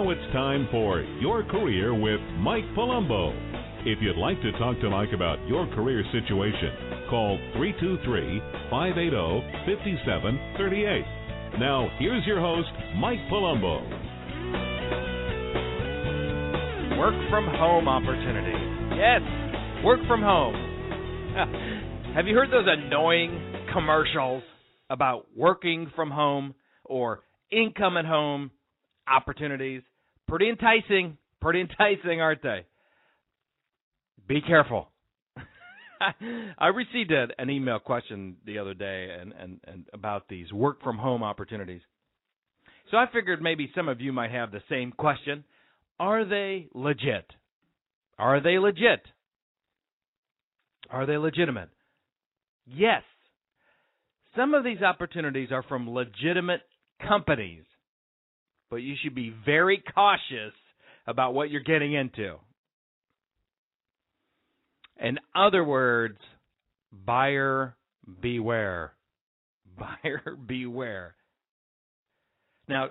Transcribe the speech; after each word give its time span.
Now 0.00 0.08
it's 0.08 0.32
time 0.32 0.66
for 0.70 1.02
Your 1.20 1.44
Career 1.44 1.92
with 1.92 2.20
Mike 2.38 2.64
Palumbo. 2.74 3.36
If 3.84 3.98
you'd 4.00 4.16
like 4.16 4.40
to 4.40 4.50
talk 4.52 4.80
to 4.80 4.88
Mike 4.88 5.10
about 5.14 5.46
your 5.46 5.66
career 5.74 6.02
situation, 6.10 7.04
call 7.10 7.36
323 7.52 8.40
580 8.70 9.44
5738. 9.68 11.60
Now, 11.60 11.90
here's 11.98 12.24
your 12.24 12.40
host, 12.40 12.70
Mike 12.96 13.18
Palumbo. 13.30 13.84
Work 16.96 17.20
from 17.28 17.44
home 17.60 17.86
opportunity. 17.86 18.56
Yes, 18.96 19.20
work 19.84 20.00
from 20.08 20.22
home. 20.22 20.56
Have 22.16 22.26
you 22.26 22.34
heard 22.34 22.50
those 22.50 22.66
annoying 22.66 23.66
commercials 23.74 24.42
about 24.88 25.26
working 25.36 25.92
from 25.94 26.10
home 26.10 26.54
or 26.86 27.20
income 27.52 27.98
at 27.98 28.06
home 28.06 28.50
opportunities? 29.06 29.82
Pretty 30.30 30.48
enticing. 30.48 31.18
Pretty 31.40 31.60
enticing, 31.60 32.20
aren't 32.20 32.42
they? 32.42 32.64
Be 34.28 34.40
careful. 34.40 34.88
I 36.58 36.68
received 36.68 37.10
a, 37.10 37.26
an 37.36 37.50
email 37.50 37.80
question 37.80 38.36
the 38.46 38.58
other 38.58 38.72
day 38.72 39.08
and, 39.20 39.32
and, 39.32 39.60
and 39.66 39.86
about 39.92 40.28
these 40.28 40.52
work 40.52 40.82
from 40.84 40.98
home 40.98 41.24
opportunities. 41.24 41.80
So 42.92 42.96
I 42.96 43.06
figured 43.12 43.42
maybe 43.42 43.72
some 43.74 43.88
of 43.88 44.00
you 44.00 44.12
might 44.12 44.30
have 44.30 44.52
the 44.52 44.62
same 44.70 44.92
question. 44.92 45.42
Are 45.98 46.24
they 46.24 46.68
legit? 46.74 47.26
Are 48.16 48.40
they 48.40 48.58
legit? 48.60 49.02
Are 50.90 51.06
they 51.06 51.16
legitimate? 51.16 51.70
Yes. 52.66 53.02
Some 54.36 54.54
of 54.54 54.62
these 54.62 54.80
opportunities 54.80 55.48
are 55.50 55.64
from 55.64 55.90
legitimate 55.90 56.62
companies, 57.06 57.64
but 58.70 58.76
you 58.76 58.94
should 59.02 59.14
be 59.14 59.34
very 59.44 59.82
cautious 59.94 60.54
about 61.06 61.34
what 61.34 61.50
you're 61.50 61.62
getting 61.62 61.92
into. 61.92 62.36
In 65.00 65.18
other 65.34 65.64
words, 65.64 66.18
buyer 66.92 67.76
beware. 68.20 68.92
Buyer 69.80 70.36
beware. 70.46 71.14
Now, 72.68 72.90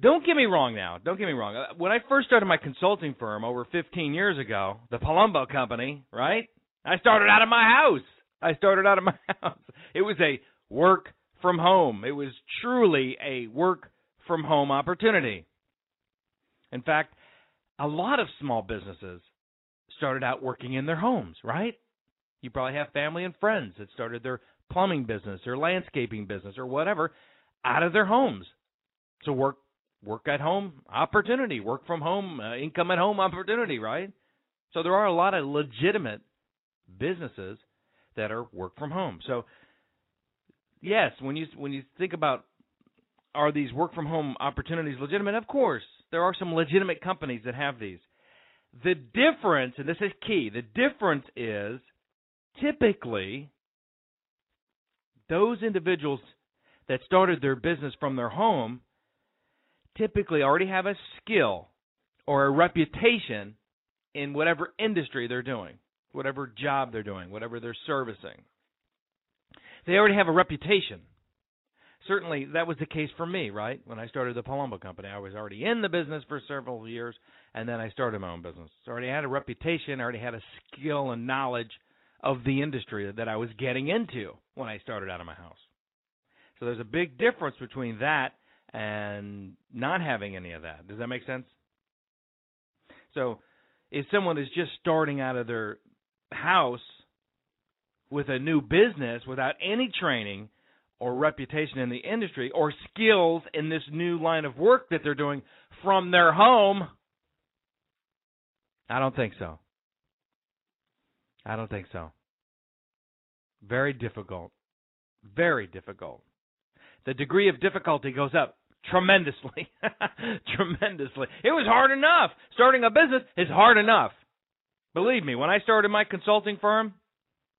don't 0.00 0.26
get 0.26 0.34
me 0.34 0.46
wrong 0.46 0.74
now. 0.74 0.98
Don't 1.02 1.16
get 1.16 1.26
me 1.26 1.32
wrong. 1.32 1.54
Uh, 1.54 1.74
when 1.76 1.92
I 1.92 1.98
first 2.08 2.26
started 2.26 2.46
my 2.46 2.56
consulting 2.56 3.14
firm 3.20 3.44
over 3.44 3.64
15 3.70 4.12
years 4.12 4.38
ago, 4.38 4.78
the 4.90 4.98
Palumbo 4.98 5.48
Company, 5.48 6.04
right? 6.12 6.48
I 6.84 6.98
started 6.98 7.26
out 7.26 7.42
of 7.42 7.48
my 7.48 7.62
house. 7.62 8.06
I 8.40 8.54
started 8.54 8.86
out 8.86 8.98
of 8.98 9.04
my 9.04 9.14
house. 9.42 9.58
It 9.94 10.02
was 10.02 10.16
a 10.20 10.40
work 10.68 11.10
from 11.40 11.58
home. 11.58 12.04
It 12.04 12.12
was 12.12 12.30
truly 12.60 13.16
a 13.24 13.46
work 13.46 13.91
from 14.26 14.44
home 14.44 14.70
opportunity. 14.70 15.46
In 16.72 16.82
fact, 16.82 17.14
a 17.78 17.86
lot 17.86 18.20
of 18.20 18.28
small 18.40 18.62
businesses 18.62 19.20
started 19.96 20.24
out 20.24 20.42
working 20.42 20.74
in 20.74 20.86
their 20.86 20.96
homes, 20.96 21.36
right? 21.44 21.74
You 22.40 22.50
probably 22.50 22.74
have 22.74 22.92
family 22.92 23.24
and 23.24 23.34
friends 23.40 23.74
that 23.78 23.88
started 23.94 24.22
their 24.22 24.40
plumbing 24.70 25.04
business 25.04 25.40
or 25.46 25.56
landscaping 25.56 26.26
business 26.26 26.58
or 26.58 26.66
whatever 26.66 27.12
out 27.64 27.82
of 27.82 27.92
their 27.92 28.06
homes. 28.06 28.46
So 29.24 29.32
work 29.32 29.56
work 30.04 30.26
at 30.26 30.40
home 30.40 30.82
opportunity, 30.92 31.60
work 31.60 31.86
from 31.86 32.00
home, 32.00 32.40
uh, 32.40 32.56
income 32.56 32.90
at 32.90 32.98
home 32.98 33.20
opportunity, 33.20 33.78
right? 33.78 34.10
So 34.72 34.82
there 34.82 34.94
are 34.94 35.06
a 35.06 35.12
lot 35.12 35.34
of 35.34 35.46
legitimate 35.46 36.22
businesses 36.98 37.58
that 38.16 38.32
are 38.32 38.46
work 38.52 38.76
from 38.76 38.90
home. 38.90 39.20
So 39.26 39.44
yes, 40.80 41.12
when 41.20 41.36
you 41.36 41.46
when 41.56 41.72
you 41.72 41.84
think 41.98 42.12
about 42.12 42.46
are 43.34 43.52
these 43.52 43.72
work 43.72 43.94
from 43.94 44.06
home 44.06 44.36
opportunities 44.40 44.98
legitimate? 45.00 45.34
Of 45.34 45.46
course, 45.46 45.82
there 46.10 46.22
are 46.22 46.34
some 46.38 46.54
legitimate 46.54 47.00
companies 47.00 47.42
that 47.44 47.54
have 47.54 47.78
these. 47.78 47.98
The 48.84 48.94
difference, 48.94 49.74
and 49.78 49.88
this 49.88 49.96
is 50.00 50.12
key, 50.26 50.50
the 50.52 50.62
difference 50.62 51.24
is 51.36 51.80
typically 52.60 53.50
those 55.28 55.62
individuals 55.62 56.20
that 56.88 57.00
started 57.06 57.40
their 57.40 57.56
business 57.56 57.94
from 58.00 58.16
their 58.16 58.28
home 58.28 58.80
typically 59.96 60.42
already 60.42 60.66
have 60.66 60.86
a 60.86 60.96
skill 61.20 61.68
or 62.26 62.44
a 62.44 62.50
reputation 62.50 63.54
in 64.14 64.32
whatever 64.32 64.72
industry 64.78 65.28
they're 65.28 65.42
doing, 65.42 65.74
whatever 66.12 66.52
job 66.60 66.92
they're 66.92 67.02
doing, 67.02 67.30
whatever 67.30 67.60
they're 67.60 67.76
servicing. 67.86 68.42
They 69.86 69.94
already 69.94 70.16
have 70.16 70.28
a 70.28 70.32
reputation. 70.32 71.00
Certainly, 72.08 72.46
that 72.54 72.66
was 72.66 72.76
the 72.78 72.86
case 72.86 73.10
for 73.16 73.26
me, 73.26 73.50
right? 73.50 73.80
When 73.84 73.98
I 74.00 74.08
started 74.08 74.34
the 74.34 74.42
Palumbo 74.42 74.80
Company, 74.80 75.08
I 75.08 75.18
was 75.18 75.34
already 75.34 75.64
in 75.64 75.82
the 75.82 75.88
business 75.88 76.24
for 76.28 76.40
several 76.48 76.88
years, 76.88 77.14
and 77.54 77.68
then 77.68 77.80
I 77.80 77.90
started 77.90 78.20
my 78.20 78.30
own 78.30 78.42
business. 78.42 78.70
So 78.84 78.90
I 78.90 78.92
already 78.92 79.08
had 79.08 79.24
a 79.24 79.28
reputation, 79.28 80.00
I 80.00 80.02
already 80.02 80.18
had 80.18 80.34
a 80.34 80.40
skill 80.72 81.12
and 81.12 81.26
knowledge 81.26 81.70
of 82.22 82.38
the 82.44 82.62
industry 82.62 83.10
that 83.12 83.28
I 83.28 83.36
was 83.36 83.50
getting 83.58 83.88
into 83.88 84.32
when 84.54 84.68
I 84.68 84.78
started 84.78 85.10
out 85.10 85.20
of 85.20 85.26
my 85.26 85.34
house. 85.34 85.56
So 86.58 86.66
there's 86.66 86.80
a 86.80 86.84
big 86.84 87.18
difference 87.18 87.56
between 87.60 87.98
that 87.98 88.32
and 88.72 89.52
not 89.72 90.00
having 90.00 90.36
any 90.36 90.52
of 90.52 90.62
that. 90.62 90.86
Does 90.88 90.98
that 90.98 91.08
make 91.08 91.26
sense? 91.26 91.44
So, 93.14 93.40
if 93.90 94.06
someone 94.10 94.38
is 94.38 94.48
just 94.54 94.70
starting 94.80 95.20
out 95.20 95.36
of 95.36 95.46
their 95.46 95.78
house 96.30 96.80
with 98.10 98.28
a 98.28 98.38
new 98.38 98.60
business 98.60 99.22
without 99.26 99.54
any 99.62 99.90
training 100.00 100.48
or 101.02 101.14
reputation 101.16 101.80
in 101.80 101.90
the 101.90 101.96
industry 101.96 102.52
or 102.54 102.72
skills 102.88 103.42
in 103.54 103.68
this 103.68 103.82
new 103.90 104.22
line 104.22 104.44
of 104.44 104.56
work 104.56 104.88
that 104.90 105.00
they're 105.02 105.16
doing 105.16 105.42
from 105.82 106.12
their 106.12 106.32
home, 106.32 106.86
I 108.88 109.00
don't 109.00 109.14
think 109.16 109.32
so. 109.36 109.58
I 111.44 111.56
don't 111.56 111.68
think 111.68 111.86
so. 111.90 112.12
Very 113.68 113.92
difficult. 113.92 114.52
Very 115.34 115.66
difficult. 115.66 116.22
The 117.04 117.14
degree 117.14 117.48
of 117.48 117.60
difficulty 117.60 118.12
goes 118.12 118.30
up 118.32 118.56
tremendously. 118.88 119.68
tremendously. 120.54 121.26
It 121.42 121.50
was 121.50 121.66
hard 121.66 121.90
enough. 121.90 122.30
Starting 122.54 122.84
a 122.84 122.90
business 122.90 123.22
is 123.36 123.48
hard 123.48 123.76
enough. 123.76 124.12
Believe 124.94 125.24
me, 125.24 125.34
when 125.34 125.50
I 125.50 125.58
started 125.58 125.88
my 125.88 126.04
consulting 126.04 126.58
firm, 126.60 126.94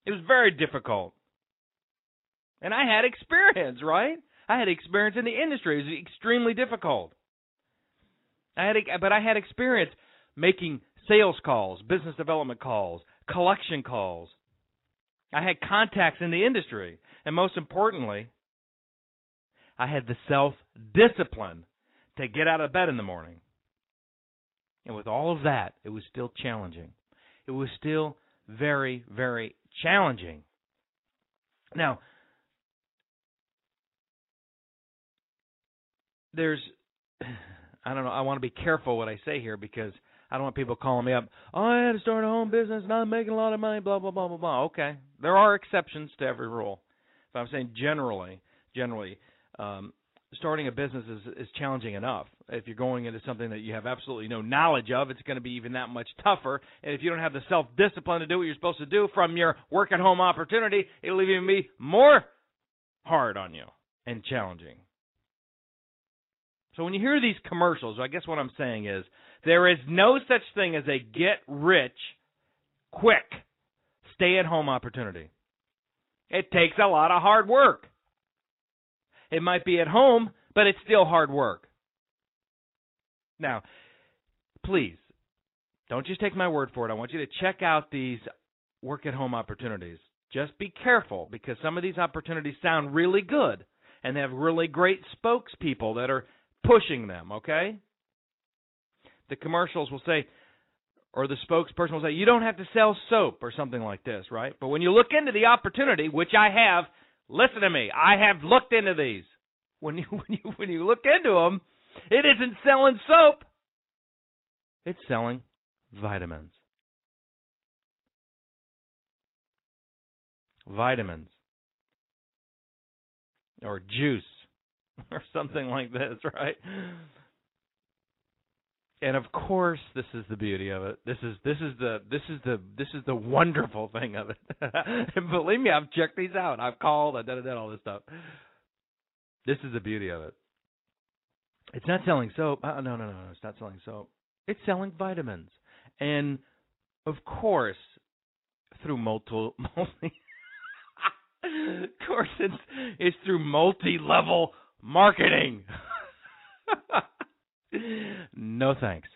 it 0.06 0.12
was 0.12 0.22
very 0.26 0.52
difficult. 0.52 1.14
And 2.64 2.74
I 2.74 2.86
had 2.86 3.06
experience, 3.06 3.80
right? 3.84 4.18
I 4.48 4.58
had 4.58 4.70
experience 4.70 5.18
in 5.20 5.26
the 5.26 5.42
industry. 5.42 5.80
It 5.80 5.84
was 5.84 6.00
extremely 6.02 6.54
difficult. 6.54 7.12
I 8.56 8.66
had, 8.66 8.78
but 9.02 9.12
I 9.12 9.20
had 9.20 9.38
experience 9.38 9.92
making 10.36 10.82
sales 11.08 11.36
calls, 11.46 11.82
business 11.82 12.16
development 12.16 12.62
calls, 12.62 13.02
collection 13.30 13.84
calls. 13.84 14.30
I 15.34 15.44
had 15.44 15.60
contacts 15.68 16.20
in 16.22 16.32
the 16.32 16.46
industry, 16.46 17.00
and 17.26 17.36
most 17.36 17.58
importantly, 17.58 18.28
I 19.78 19.88
had 19.88 20.08
the 20.08 20.16
self 20.30 20.54
discipline 20.94 21.66
to 22.18 22.28
get 22.28 22.48
out 22.48 22.62
of 22.62 22.72
bed 22.72 22.90
in 22.90 22.98
the 22.98 23.04
morning. 23.04 23.42
And 24.86 24.96
with 24.96 25.08
all 25.08 25.36
of 25.36 25.44
that, 25.44 25.74
it 25.84 25.90
was 25.90 26.04
still 26.10 26.32
challenging. 26.42 26.92
It 27.48 27.52
was 27.52 27.70
still 27.78 28.18
very, 28.48 29.04
very 29.10 29.56
challenging. 29.82 30.44
Now, 31.76 32.00
there's, 36.34 36.60
I 37.86 37.94
don't 37.94 38.04
know, 38.04 38.12
I 38.12 38.22
want 38.22 38.38
to 38.38 38.42
be 38.42 38.50
careful 38.50 38.98
what 38.98 39.10
I 39.10 39.20
say 39.26 39.42
here 39.42 39.58
because 39.58 39.94
I 40.32 40.38
don't 40.38 40.44
want 40.44 40.56
people 40.56 40.76
calling 40.76 41.06
me 41.06 41.14
up, 41.14 41.28
oh, 41.54 41.64
I 41.64 41.88
had 41.88 41.92
to 41.94 42.00
start 42.00 42.24
a 42.24 42.28
home 42.28 42.50
business, 42.50 42.84
not 42.88 43.06
making 43.06 43.34
a 43.34 43.36
lot 43.36 43.54
of 43.54 43.60
money, 43.60 43.80
blah, 43.80 44.00
blah, 44.00 44.12
blah, 44.12 44.28
blah, 44.28 44.38
blah. 44.38 44.64
Okay. 44.64 44.98
There 45.22 45.38
are 45.38 45.56
exceptions 45.56 46.10
to 46.20 46.26
every 46.26 46.48
rule. 46.48 46.82
If 47.30 47.36
I'm 47.36 47.48
saying 47.52 47.72
generally, 47.76 48.42
generally, 48.76 49.20
um, 49.60 49.94
starting 50.38 50.68
a 50.68 50.72
business 50.72 51.04
is, 51.08 51.34
is 51.38 51.48
challenging 51.58 51.94
enough. 51.94 52.28
If 52.50 52.68
you're 52.68 52.76
going 52.76 53.06
into 53.06 53.22
something 53.26 53.50
that 53.52 53.60
you 53.60 53.74
have 53.74 53.86
absolutely 53.86 54.28
no 54.28 54.42
knowledge 54.42 54.92
of, 54.92 55.10
it's 55.10 55.22
going 55.22 55.36
to 55.36 55.42
be 55.42 55.52
even 55.52 55.74
that 55.74 55.90
much 55.90 56.08
tougher. 56.24 56.62
And 56.84 56.94
if 56.94 57.02
you 57.02 57.10
don't 57.10 57.20
have 57.20 57.34
the 57.34 57.42
self 57.50 57.68
discipline 57.78 58.22
to 58.22 58.28
do 58.28 58.38
what 58.38 58.44
you're 58.44 58.56
supposed 58.56 58.80
to 58.80 58.86
do 58.86 59.08
from 59.14 59.38
your 59.38 59.56
work 59.70 59.92
at 59.92 60.00
home 60.00 60.22
opportunity, 60.22 60.86
it'll 61.02 61.22
even 61.22 61.48
be 61.48 61.70
more 61.78 62.24
hard 63.04 63.38
on 63.38 63.54
you 63.54 63.66
and 64.06 64.24
challenging. 64.24 64.76
So 66.76 66.84
when 66.84 66.94
you 66.94 67.00
hear 67.00 67.22
these 67.22 67.36
commercials, 67.48 68.00
I 68.02 68.08
guess 68.08 68.28
what 68.28 68.40
I'm 68.40 68.52
saying 68.58 68.88
is 68.88 69.04
there 69.46 69.70
is 69.72 69.78
no 69.88 70.20
such 70.28 70.42
thing 70.56 70.76
as 70.76 70.84
a 70.88 71.00
get 71.00 71.42
rich 71.48 71.92
quick 72.92 73.26
stay 74.16 74.38
at 74.40 74.46
home 74.46 74.70
opportunity. 74.70 75.30
It 76.30 76.52
takes 76.52 76.78
a 76.82 76.88
lot 76.88 77.12
of 77.12 77.22
hard 77.22 77.48
work. 77.48 77.88
It 79.32 79.42
might 79.42 79.66
be 79.66 79.80
at 79.80 79.88
home, 79.88 80.32
but 80.56 80.68
it's 80.68 80.80
still 80.86 81.06
hard 81.06 81.32
work. 81.32 81.68
Now, 83.40 83.64
please, 84.66 84.98
don't 85.90 86.08
just 86.08 86.22
take 86.22 86.36
my 86.36 86.48
word 86.48 86.70
for 86.74 86.88
it. 86.88 86.92
I 86.92 86.96
want 86.96 87.12
you 87.12 87.20
to 87.20 87.32
check 87.42 87.62
out 87.62 87.92
these 87.92 88.20
work 88.82 89.06
at 89.06 89.14
home 89.14 89.36
opportunities. 89.36 89.98
Just 90.32 90.58
be 90.58 90.74
careful 90.84 91.28
because 91.32 91.58
some 91.62 91.78
of 91.78 91.84
these 91.84 91.98
opportunities 91.98 92.56
sound 92.62 92.96
really 92.96 93.22
good 93.22 93.66
and 94.04 94.16
they 94.16 94.22
have 94.22 94.32
really 94.32 94.68
great 94.68 95.02
spokespeople 95.24 95.96
that 95.96 96.10
are 96.10 96.26
pushing 96.64 97.08
them, 97.08 97.32
okay? 97.32 97.78
the 99.30 99.36
commercials 99.36 99.90
will 99.92 100.02
say, 100.06 100.28
or 101.14 101.28
the 101.28 101.36
spokesperson 101.50 101.94
will 101.94 102.04
say, 102.04 102.12
you 102.12 102.26
don't 102.26 102.42
have 102.42 102.58
to 102.58 102.68
sell 102.74 102.96
soap 103.10 103.40
or 103.42 103.52
something 103.56 103.82
like 103.82 104.04
this, 104.04 104.26
right? 104.32 104.54
But 104.60 104.68
when 104.68 104.82
you 104.82 104.92
look 104.92 105.08
into 105.18 105.32
the 105.32 105.46
opportunity, 105.46 106.10
which 106.10 106.32
I 106.38 106.50
have, 106.50 106.86
listen 107.30 107.62
to 107.62 107.70
me, 107.70 107.90
I 107.92 108.16
have 108.28 108.44
looked 108.44 108.74
into 108.74 108.94
these. 108.94 109.24
When 109.80 109.98
you 109.98 110.06
when 110.10 110.22
you 110.30 110.52
when 110.56 110.70
you 110.70 110.86
look 110.86 111.00
into 111.04 111.34
them, 111.34 111.62
it 112.10 112.26
isn't 112.26 112.58
selling 112.66 113.00
soap. 113.08 113.44
It's 114.86 115.00
selling 115.08 115.42
vitamins. 116.00 116.52
Vitamins. 120.68 121.28
Or 123.62 123.80
juice. 123.80 124.24
Or 125.12 125.24
something 125.34 125.68
like 125.68 125.92
this, 125.92 126.18
right? 126.24 126.56
And 129.02 129.18
of 129.18 129.32
course, 129.32 129.80
this 129.96 130.06
is 130.14 130.24
the 130.30 130.38
beauty 130.38 130.70
of 130.70 130.84
it. 130.84 130.98
This 131.06 131.18
is 131.24 131.36
this 131.44 131.58
is 131.58 131.74
the 131.78 132.02
this 132.10 132.22
is 132.30 132.40
the 132.46 132.60
this 132.78 132.88
is 132.94 133.04
the 133.06 133.16
wonderful 133.16 133.90
thing 133.90 134.16
of 134.16 134.30
it. 134.30 134.38
and 134.62 135.30
believe 135.30 135.60
me, 135.60 135.72
I've 135.72 135.92
checked 135.92 136.16
these 136.16 136.36
out. 136.36 136.60
I've 136.60 136.80
called. 136.80 137.18
I've 137.18 137.26
done, 137.26 137.46
all 137.50 137.70
this 137.70 137.82
stuff. 137.82 138.04
This 139.46 139.58
is 139.64 139.74
the 139.74 139.82
beauty 139.82 140.10
of 140.10 140.22
it. 140.22 140.34
It's 141.74 141.88
not 141.88 142.02
selling 142.06 142.32
soap. 142.36 142.60
Uh, 142.64 142.80
no, 142.82 142.96
no, 142.96 143.08
no, 143.08 143.12
no. 143.12 143.32
It's 143.32 143.44
not 143.44 143.56
selling 143.60 143.82
soap. 143.84 144.10
It's 144.48 144.60
selling 144.66 144.94
vitamins, 144.98 145.50
and 146.00 146.40
of 147.06 147.16
course, 147.26 147.78
through 148.84 148.98
multi, 149.00 149.50
multi 149.76 150.14
of 151.44 152.08
course, 152.08 152.30
it's 152.40 152.54
it's 153.00 153.18
through 153.26 153.40
multi-level 153.40 154.52
marketing. 154.84 155.64
no 158.36 158.76
thanks. 158.80 159.08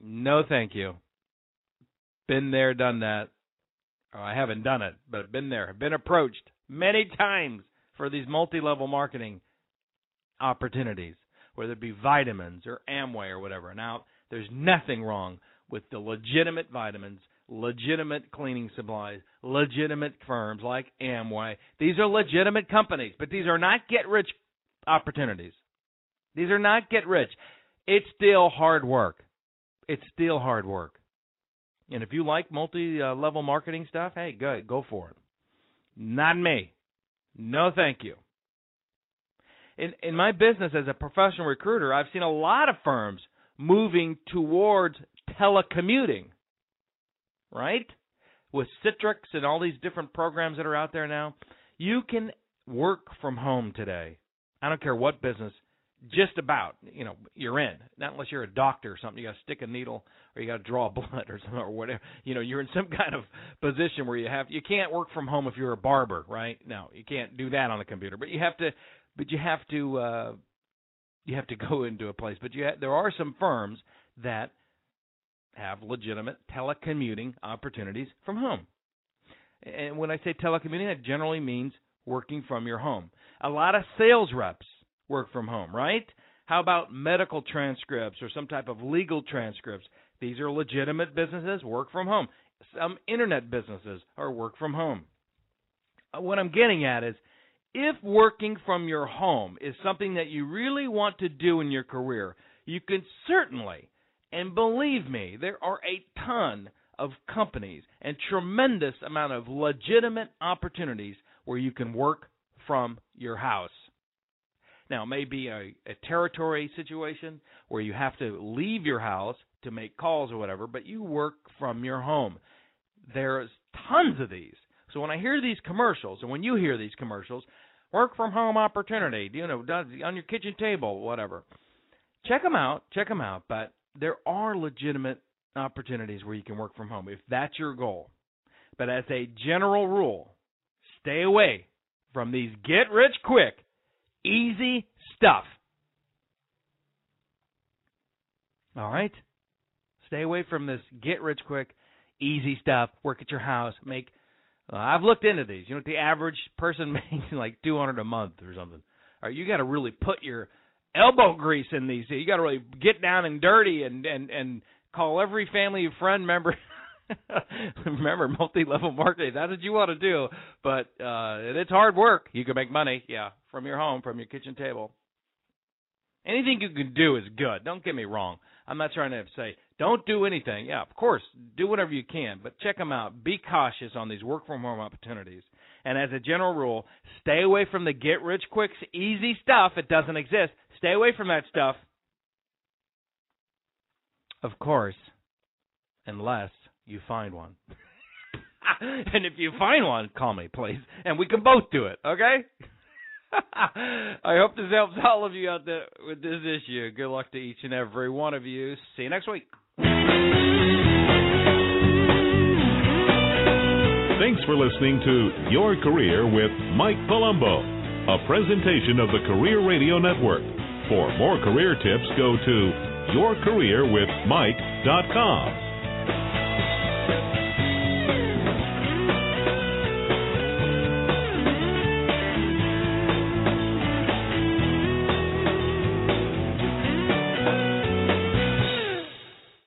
No, 0.00 0.42
thank 0.48 0.74
you. 0.74 0.94
Been 2.28 2.50
there, 2.50 2.74
done 2.74 3.00
that. 3.00 3.28
Oh, 4.14 4.20
I 4.20 4.34
haven't 4.34 4.62
done 4.62 4.82
it, 4.82 4.94
but 5.10 5.32
been 5.32 5.48
there. 5.48 5.68
I've 5.68 5.78
Been 5.78 5.92
approached 5.92 6.50
many 6.68 7.10
times 7.16 7.62
for 7.96 8.08
these 8.08 8.26
multi-level 8.28 8.86
marketing 8.86 9.40
opportunities, 10.40 11.14
whether 11.54 11.72
it 11.72 11.80
be 11.80 11.90
vitamins 11.90 12.64
or 12.66 12.80
Amway 12.88 13.30
or 13.30 13.40
whatever. 13.40 13.74
Now, 13.74 14.04
there's 14.30 14.48
nothing 14.52 15.02
wrong 15.02 15.40
with 15.70 15.82
the 15.90 15.98
legitimate 15.98 16.70
vitamins, 16.70 17.20
legitimate 17.48 18.30
cleaning 18.30 18.70
supplies, 18.76 19.20
legitimate 19.42 20.14
firms 20.26 20.62
like 20.62 20.86
Amway. 21.00 21.56
These 21.78 21.98
are 21.98 22.06
legitimate 22.06 22.68
companies, 22.68 23.14
but 23.18 23.30
these 23.30 23.46
are 23.46 23.58
not 23.58 23.80
get 23.88 24.08
rich 24.08 24.28
opportunities. 24.86 25.52
These 26.34 26.50
are 26.50 26.58
not 26.58 26.90
get 26.90 27.06
rich. 27.06 27.30
It's 27.86 28.06
still 28.16 28.48
hard 28.48 28.84
work. 28.84 29.24
It's 29.88 30.02
still 30.12 30.38
hard 30.38 30.66
work. 30.66 30.98
And 31.90 32.02
if 32.02 32.12
you 32.12 32.24
like 32.24 32.52
multi 32.52 33.00
level 33.02 33.42
marketing 33.42 33.86
stuff, 33.88 34.12
hey, 34.14 34.32
good, 34.32 34.66
go 34.66 34.84
for 34.88 35.10
it. 35.10 35.16
Not 35.96 36.38
me. 36.38 36.72
No, 37.36 37.70
thank 37.74 37.98
you. 38.02 38.14
In 39.78 39.94
in 40.02 40.14
my 40.14 40.32
business 40.32 40.72
as 40.74 40.86
a 40.86 40.94
professional 40.94 41.46
recruiter, 41.46 41.94
I've 41.94 42.06
seen 42.12 42.22
a 42.22 42.30
lot 42.30 42.68
of 42.68 42.76
firms 42.84 43.20
moving 43.56 44.18
towards 44.32 44.96
telecommuting. 45.40 46.26
Right? 47.52 47.86
With 48.52 48.68
Citrix 48.84 49.16
and 49.32 49.44
all 49.44 49.60
these 49.60 49.74
different 49.82 50.12
programs 50.12 50.56
that 50.56 50.66
are 50.66 50.76
out 50.76 50.92
there 50.92 51.06
now, 51.06 51.34
you 51.76 52.02
can 52.08 52.30
work 52.66 53.06
from 53.20 53.36
home 53.36 53.72
today. 53.74 54.18
I 54.62 54.68
don't 54.68 54.82
care 54.82 54.96
what 54.96 55.22
business, 55.22 55.52
just 56.12 56.38
about, 56.38 56.76
you 56.82 57.04
know, 57.04 57.16
you're 57.34 57.58
in. 57.58 57.74
Not 57.98 58.12
unless 58.12 58.28
you're 58.30 58.44
a 58.44 58.52
doctor 58.52 58.92
or 58.92 58.98
something. 59.00 59.22
You 59.22 59.28
got 59.28 59.34
to 59.34 59.42
stick 59.42 59.62
a 59.62 59.66
needle 59.66 60.04
or 60.34 60.42
you 60.42 60.48
got 60.48 60.58
to 60.58 60.62
draw 60.62 60.88
blood 60.94 61.26
or 61.28 61.40
something 61.42 61.58
or 61.58 61.70
whatever. 61.70 62.00
You 62.24 62.34
know, 62.34 62.40
you're 62.40 62.60
in 62.60 62.68
some 62.74 62.86
kind 62.86 63.14
of 63.14 63.24
position 63.60 64.06
where 64.06 64.16
you 64.16 64.28
have 64.28 64.46
you 64.48 64.62
can't 64.62 64.92
work 64.92 65.08
from 65.12 65.26
home 65.26 65.46
if 65.46 65.56
you're 65.56 65.72
a 65.72 65.76
barber, 65.76 66.24
right? 66.28 66.58
No, 66.66 66.90
you 66.92 67.04
can't 67.04 67.36
do 67.36 67.50
that 67.50 67.70
on 67.70 67.80
a 67.80 67.84
computer. 67.84 68.16
But 68.16 68.28
you 68.28 68.38
have 68.38 68.56
to, 68.58 68.70
but 69.16 69.30
you 69.30 69.38
have 69.38 69.60
to, 69.70 69.98
uh, 69.98 70.32
you 71.24 71.36
have 71.36 71.46
to 71.48 71.56
go 71.56 71.84
into 71.84 72.08
a 72.08 72.12
place. 72.12 72.36
But 72.40 72.54
you 72.54 72.64
ha- 72.64 72.76
there 72.80 72.92
are 72.92 73.12
some 73.16 73.34
firms 73.38 73.78
that 74.22 74.52
have 75.58 75.82
legitimate 75.82 76.36
telecommuting 76.54 77.34
opportunities 77.42 78.08
from 78.24 78.36
home. 78.36 78.66
And 79.62 79.98
when 79.98 80.10
I 80.10 80.18
say 80.18 80.34
telecommuting, 80.34 80.94
that 80.94 81.04
generally 81.04 81.40
means 81.40 81.72
working 82.06 82.44
from 82.46 82.66
your 82.66 82.78
home. 82.78 83.10
A 83.42 83.48
lot 83.48 83.74
of 83.74 83.82
sales 83.98 84.30
reps 84.34 84.66
work 85.08 85.32
from 85.32 85.46
home, 85.46 85.74
right? 85.74 86.06
How 86.46 86.60
about 86.60 86.92
medical 86.92 87.42
transcripts 87.42 88.22
or 88.22 88.30
some 88.34 88.46
type 88.46 88.68
of 88.68 88.80
legal 88.80 89.22
transcripts? 89.22 89.86
These 90.20 90.40
are 90.40 90.50
legitimate 90.50 91.14
businesses, 91.14 91.62
work 91.62 91.92
from 91.92 92.06
home. 92.06 92.28
Some 92.76 92.98
internet 93.06 93.50
businesses 93.50 94.00
are 94.16 94.32
work 94.32 94.56
from 94.58 94.72
home. 94.72 95.04
Uh, 96.14 96.20
what 96.20 96.38
I'm 96.38 96.50
getting 96.50 96.84
at 96.84 97.04
is 97.04 97.14
if 97.74 97.96
working 98.02 98.56
from 98.64 98.88
your 98.88 99.06
home 99.06 99.58
is 99.60 99.74
something 99.84 100.14
that 100.14 100.28
you 100.28 100.46
really 100.46 100.88
want 100.88 101.18
to 101.18 101.28
do 101.28 101.60
in 101.60 101.70
your 101.70 101.84
career, 101.84 102.34
you 102.64 102.80
can 102.80 103.04
certainly, 103.26 103.88
and 104.32 104.54
believe 104.54 105.08
me, 105.08 105.36
there 105.40 105.62
are 105.62 105.80
a 105.84 106.04
ton 106.26 106.70
of 106.98 107.10
companies 107.32 107.82
and 108.02 108.16
tremendous 108.28 108.94
amount 109.06 109.32
of 109.32 109.48
legitimate 109.48 110.28
opportunities 110.40 111.16
where 111.44 111.58
you 111.58 111.70
can 111.70 111.92
work 111.92 112.28
from 112.66 112.98
your 113.16 113.36
house. 113.36 113.70
Now, 114.90 115.02
it 115.02 115.06
may 115.06 115.24
be 115.24 115.48
a, 115.48 115.74
a 115.86 115.94
territory 116.06 116.70
situation 116.76 117.40
where 117.68 117.82
you 117.82 117.92
have 117.92 118.16
to 118.18 118.38
leave 118.40 118.84
your 118.84 118.98
house 118.98 119.36
to 119.62 119.70
make 119.70 119.96
calls 119.96 120.32
or 120.32 120.38
whatever, 120.38 120.66
but 120.66 120.86
you 120.86 121.02
work 121.02 121.34
from 121.58 121.84
your 121.84 122.00
home. 122.00 122.38
There's 123.12 123.50
tons 123.88 124.20
of 124.20 124.30
these. 124.30 124.54
So 124.92 125.00
when 125.00 125.10
I 125.10 125.18
hear 125.18 125.40
these 125.40 125.58
commercials, 125.64 126.20
and 126.22 126.30
when 126.30 126.42
you 126.42 126.54
hear 126.54 126.78
these 126.78 126.94
commercials, 126.98 127.44
work 127.92 128.16
from 128.16 128.32
home 128.32 128.56
opportunity, 128.56 129.30
you 129.32 129.46
know, 129.46 129.64
on 130.04 130.14
your 130.14 130.22
kitchen 130.24 130.54
table, 130.58 131.00
whatever. 131.00 131.44
Check 132.26 132.42
them 132.42 132.56
out. 132.56 132.84
Check 132.92 133.08
them 133.08 133.20
out. 133.20 133.44
But 133.48 133.72
there 133.98 134.16
are 134.26 134.56
legitimate 134.56 135.20
opportunities 135.56 136.24
where 136.24 136.34
you 136.34 136.42
can 136.42 136.56
work 136.56 136.76
from 136.76 136.88
home 136.88 137.08
if 137.08 137.18
that's 137.28 137.58
your 137.58 137.74
goal. 137.74 138.10
But 138.76 138.88
as 138.88 139.04
a 139.10 139.28
general 139.46 139.88
rule, 139.88 140.34
stay 141.00 141.22
away 141.22 141.66
from 142.12 142.30
these 142.30 142.50
get 142.64 142.92
rich 142.92 143.14
quick 143.24 143.54
Easy 144.24 144.86
stuff. 145.16 145.44
All 148.76 148.90
right? 148.90 149.12
Stay 150.06 150.22
away 150.22 150.44
from 150.48 150.66
this 150.66 150.80
get 151.02 151.22
rich 151.22 151.40
quick, 151.46 151.74
easy 152.20 152.58
stuff. 152.60 152.90
Work 153.02 153.22
at 153.22 153.30
your 153.30 153.40
house. 153.40 153.74
Make. 153.84 154.08
Uh, 154.72 154.76
I've 154.76 155.02
looked 155.02 155.24
into 155.24 155.44
these. 155.44 155.64
You 155.68 155.76
know, 155.76 155.82
the 155.84 155.96
average 155.96 156.38
person 156.56 156.92
makes 157.10 157.32
like 157.32 157.56
200 157.62 157.98
a 157.98 158.04
month 158.04 158.34
or 158.42 158.54
something. 158.54 158.82
All 159.22 159.28
right, 159.28 159.34
you 159.34 159.46
got 159.46 159.58
to 159.58 159.64
really 159.64 159.90
put 159.90 160.22
your 160.22 160.48
elbow 160.94 161.34
grease 161.36 161.66
in 161.72 161.86
these. 161.86 162.04
You 162.08 162.26
got 162.26 162.36
to 162.36 162.42
really 162.42 162.62
get 162.80 163.00
down 163.00 163.24
and 163.24 163.40
dirty 163.40 163.82
and 163.82 164.06
and 164.06 164.30
and 164.30 164.62
call 164.94 165.20
every 165.20 165.48
family 165.52 165.88
friend 165.98 166.26
member. 166.26 166.56
Remember, 167.86 168.28
multi-level 168.28 168.92
marketing. 168.92 169.32
That's 169.34 169.50
what 169.50 169.62
you 169.62 169.72
want 169.72 169.88
to 169.88 169.94
do, 169.94 170.28
but 170.62 170.86
uh, 171.02 171.56
it's 171.58 171.70
hard 171.70 171.96
work. 171.96 172.28
You 172.32 172.44
can 172.44 172.54
make 172.54 172.70
money, 172.70 173.02
yeah, 173.08 173.30
from 173.50 173.64
your 173.64 173.78
home, 173.78 174.02
from 174.02 174.18
your 174.18 174.26
kitchen 174.26 174.54
table. 174.54 174.92
Anything 176.26 176.58
you 176.60 176.68
can 176.68 176.92
do 176.92 177.16
is 177.16 177.24
good. 177.36 177.64
Don't 177.64 177.82
get 177.82 177.94
me 177.94 178.04
wrong. 178.04 178.36
I'm 178.66 178.76
not 178.76 178.92
trying 178.92 179.12
to 179.12 179.24
say 179.34 179.56
don't 179.78 180.04
do 180.06 180.26
anything. 180.26 180.66
Yeah, 180.66 180.82
of 180.82 180.94
course, 180.94 181.22
do 181.56 181.66
whatever 181.66 181.92
you 181.92 182.04
can, 182.04 182.40
but 182.42 182.58
check 182.58 182.76
them 182.76 182.92
out. 182.92 183.24
Be 183.24 183.38
cautious 183.38 183.92
on 183.94 184.08
these 184.08 184.22
work 184.22 184.46
from 184.46 184.62
home 184.62 184.80
opportunities. 184.80 185.42
And 185.84 185.96
as 185.96 186.10
a 186.12 186.18
general 186.18 186.52
rule, 186.52 186.84
stay 187.20 187.42
away 187.42 187.66
from 187.70 187.84
the 187.84 187.92
get 187.92 188.20
rich 188.22 188.42
quick, 188.50 188.70
easy 188.92 189.38
stuff. 189.42 189.72
It 189.76 189.88
doesn't 189.88 190.16
exist. 190.16 190.52
Stay 190.78 190.92
away 190.92 191.10
from 191.16 191.28
that 191.28 191.44
stuff. 191.50 191.76
Of 194.42 194.52
course, 194.60 194.94
unless 196.06 196.50
you 196.86 197.00
find 197.06 197.34
one. 197.34 197.56
and 198.80 199.26
if 199.26 199.34
you 199.36 199.52
find 199.58 199.84
one, 199.84 200.10
call 200.16 200.34
me, 200.34 200.48
please, 200.52 200.78
and 201.04 201.18
we 201.18 201.26
can 201.26 201.42
both 201.42 201.64
do 201.72 201.86
it, 201.86 201.98
okay? 202.06 202.44
I 203.52 204.38
hope 204.38 204.56
this 204.56 204.70
helps 204.72 204.94
all 205.04 205.26
of 205.26 205.34
you 205.34 205.50
out 205.50 205.66
there 205.66 205.84
with 206.06 206.22
this 206.22 206.40
issue. 206.40 206.90
Good 206.92 207.08
luck 207.08 207.30
to 207.32 207.38
each 207.38 207.58
and 207.62 207.74
every 207.74 208.08
one 208.08 208.34
of 208.34 208.46
you. 208.46 208.74
See 208.96 209.02
you 209.02 209.10
next 209.10 209.28
week. 209.28 209.48
Thanks 214.18 214.42
for 214.46 214.56
listening 214.56 215.00
to 215.04 215.50
Your 215.50 215.76
Career 215.82 216.24
with 216.26 216.50
Mike 216.76 216.96
Palumbo, 217.10 217.62
a 218.08 218.26
presentation 218.26 219.00
of 219.00 219.08
the 219.08 219.26
Career 219.26 219.66
Radio 219.66 219.98
Network. 219.98 220.42
For 220.88 221.12
more 221.18 221.38
career 221.44 221.74
tips, 221.74 222.06
go 222.16 222.36
to 222.36 222.72
yourcareerwithmike.com. 223.12 225.67